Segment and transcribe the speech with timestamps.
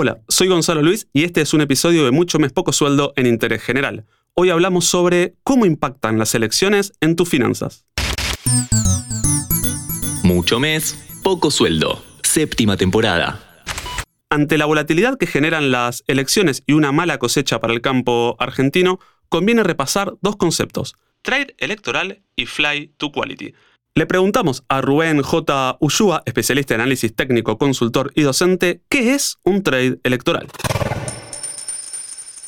[0.00, 3.26] Hola, soy Gonzalo Luis y este es un episodio de Mucho Mes Poco Sueldo en
[3.26, 4.06] Interés General.
[4.34, 7.84] Hoy hablamos sobre cómo impactan las elecciones en tus finanzas.
[10.22, 13.64] Mucho Mes, Poco Sueldo, séptima temporada.
[14.30, 19.00] Ante la volatilidad que generan las elecciones y una mala cosecha para el campo argentino,
[19.28, 23.52] conviene repasar dos conceptos, trade electoral y fly to quality.
[23.98, 25.76] Le preguntamos a Rubén J.
[25.80, 30.46] Ushua, especialista en análisis técnico, consultor y docente, ¿qué es un trade electoral?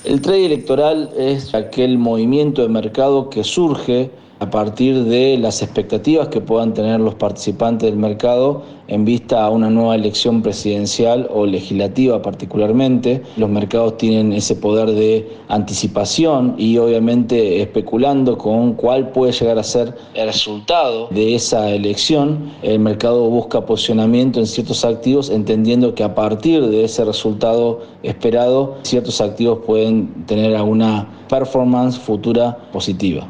[0.05, 6.29] El trade electoral es aquel movimiento de mercado que surge a partir de las expectativas
[6.29, 11.45] que puedan tener los participantes del mercado en vista a una nueva elección presidencial o
[11.45, 13.23] legislativa particularmente.
[13.37, 19.63] Los mercados tienen ese poder de anticipación y obviamente especulando con cuál puede llegar a
[19.63, 26.02] ser el resultado de esa elección, el mercado busca posicionamiento en ciertos activos entendiendo que
[26.02, 33.29] a partir de ese resultado esperado ciertos activos pueden tener alguna performance futura positiva.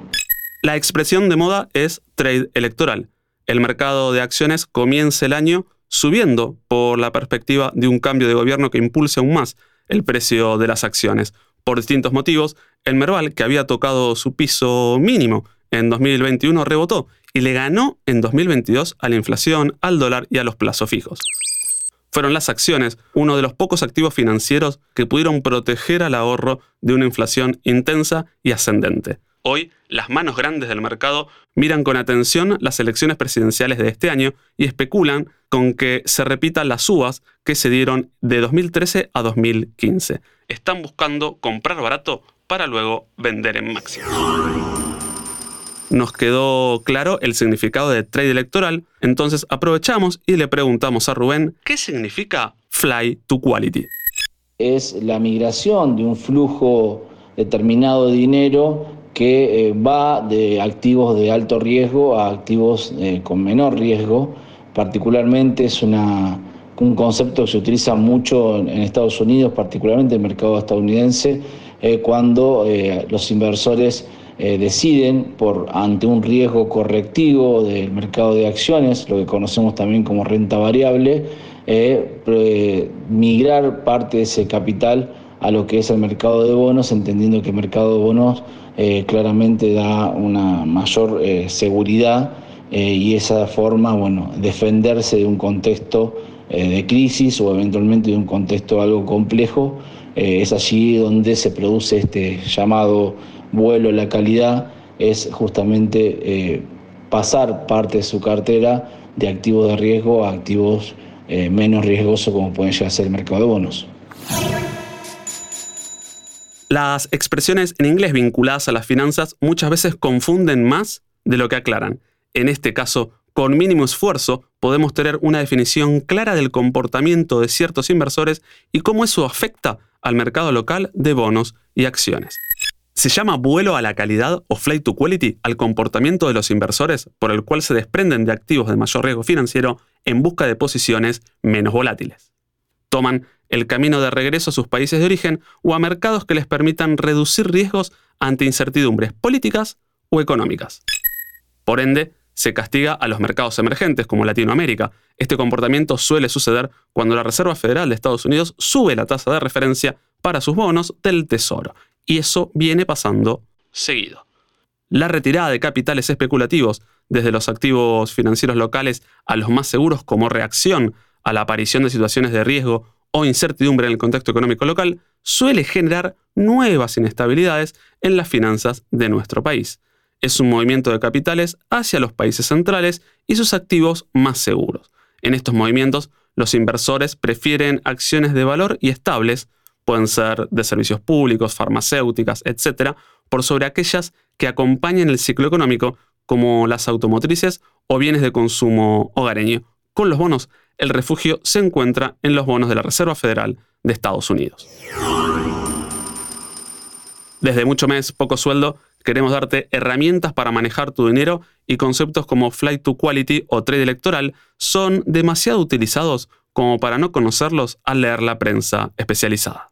[0.63, 3.09] La expresión de moda es trade electoral.
[3.47, 8.35] El mercado de acciones comienza el año subiendo por la perspectiva de un cambio de
[8.35, 9.57] gobierno que impulse aún más
[9.89, 11.33] el precio de las acciones.
[11.65, 17.41] Por distintos motivos, el Merval, que había tocado su piso mínimo en 2021, rebotó y
[17.41, 21.21] le ganó en 2022 a la inflación, al dólar y a los plazos fijos.
[22.13, 26.93] Fueron las acciones uno de los pocos activos financieros que pudieron proteger al ahorro de
[26.93, 29.21] una inflación intensa y ascendente.
[29.43, 34.35] Hoy, las manos grandes del mercado miran con atención las elecciones presidenciales de este año
[34.59, 40.21] y especulan con que se repitan las subas que se dieron de 2013 a 2015.
[40.47, 44.07] Están buscando comprar barato para luego vender en máximo.
[45.89, 51.57] Nos quedó claro el significado de trade electoral, entonces aprovechamos y le preguntamos a Rubén
[51.65, 53.87] qué significa fly to quality.
[54.59, 61.31] Es la migración de un flujo determinado de dinero que eh, va de activos de
[61.31, 64.31] alto riesgo a activos eh, con menor riesgo.
[64.75, 66.39] Particularmente es una,
[66.79, 71.41] un concepto que se utiliza mucho en, Estados Unidos, particularmente en el mercado estadounidense,
[71.83, 72.67] eh, cuando
[73.09, 74.07] los inversores
[74.39, 80.25] deciden, por, ante un riesgo correctivo del mercado de acciones, lo que conocemos también como
[80.25, 81.27] renta variable,
[83.11, 87.49] migrar parte de ese capital a lo que es el mercado de bonos, entendiendo que
[87.49, 88.43] el mercado de bonos
[88.77, 92.31] eh, claramente da una mayor eh, seguridad
[92.71, 96.15] eh, y esa forma, bueno, defenderse de un contexto
[96.51, 99.79] de crisis o eventualmente de un contexto algo complejo,
[100.17, 103.15] es allí donde se produce este llamado
[103.53, 104.67] vuelo la calidad,
[104.99, 106.61] es justamente
[107.09, 110.97] pasar parte de su cartera de activos de riesgo a activos
[111.29, 113.87] menos riesgosos como pueden llegar a ser el mercado de bonos.
[116.71, 121.57] Las expresiones en inglés vinculadas a las finanzas muchas veces confunden más de lo que
[121.57, 121.99] aclaran.
[122.33, 127.91] En este caso, con mínimo esfuerzo, podemos tener una definición clara del comportamiento de ciertos
[127.91, 132.39] inversores y cómo eso afecta al mercado local de bonos y acciones.
[132.95, 137.11] Se llama vuelo a la calidad o flight to quality al comportamiento de los inversores
[137.19, 141.23] por el cual se desprenden de activos de mayor riesgo financiero en busca de posiciones
[141.43, 142.31] menos volátiles.
[142.91, 146.47] Toman el camino de regreso a sus países de origen o a mercados que les
[146.47, 149.79] permitan reducir riesgos ante incertidumbres políticas
[150.09, 150.83] o económicas.
[151.65, 154.93] Por ende, se castiga a los mercados emergentes como Latinoamérica.
[155.19, 159.41] Este comportamiento suele suceder cuando la Reserva Federal de Estados Unidos sube la tasa de
[159.41, 161.75] referencia para sus bonos del Tesoro.
[162.07, 164.27] Y eso viene pasando seguido.
[164.89, 170.29] La retirada de capitales especulativos desde los activos financieros locales a los más seguros como
[170.29, 175.01] reacción a la aparición de situaciones de riesgo o incertidumbre en el contexto económico local
[175.23, 179.81] suele generar nuevas inestabilidades en las finanzas de nuestro país.
[180.21, 184.91] Es un movimiento de capitales hacia los países centrales y sus activos más seguros.
[185.23, 189.49] En estos movimientos, los inversores prefieren acciones de valor y estables,
[189.85, 192.95] pueden ser de servicios públicos, farmacéuticas, etc.,
[193.29, 195.97] por sobre aquellas que acompañan el ciclo económico,
[196.27, 199.65] como las automotrices o bienes de consumo hogareño.
[200.01, 200.49] Con los bonos
[200.79, 204.67] el refugio se encuentra en los bonos de la Reserva Federal de Estados Unidos.
[207.43, 212.51] Desde mucho mes, poco sueldo, queremos darte herramientas para manejar tu dinero y conceptos como
[212.51, 218.23] flight to quality o trade electoral son demasiado utilizados como para no conocerlos al leer
[218.23, 219.69] la prensa especializada.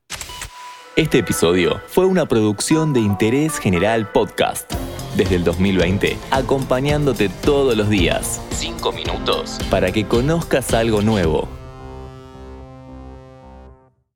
[0.95, 4.71] Este episodio fue una producción de Interés General Podcast
[5.17, 8.43] desde el 2020, acompañándote todos los días.
[9.71, 11.58] Para que conozcas algo nuevo.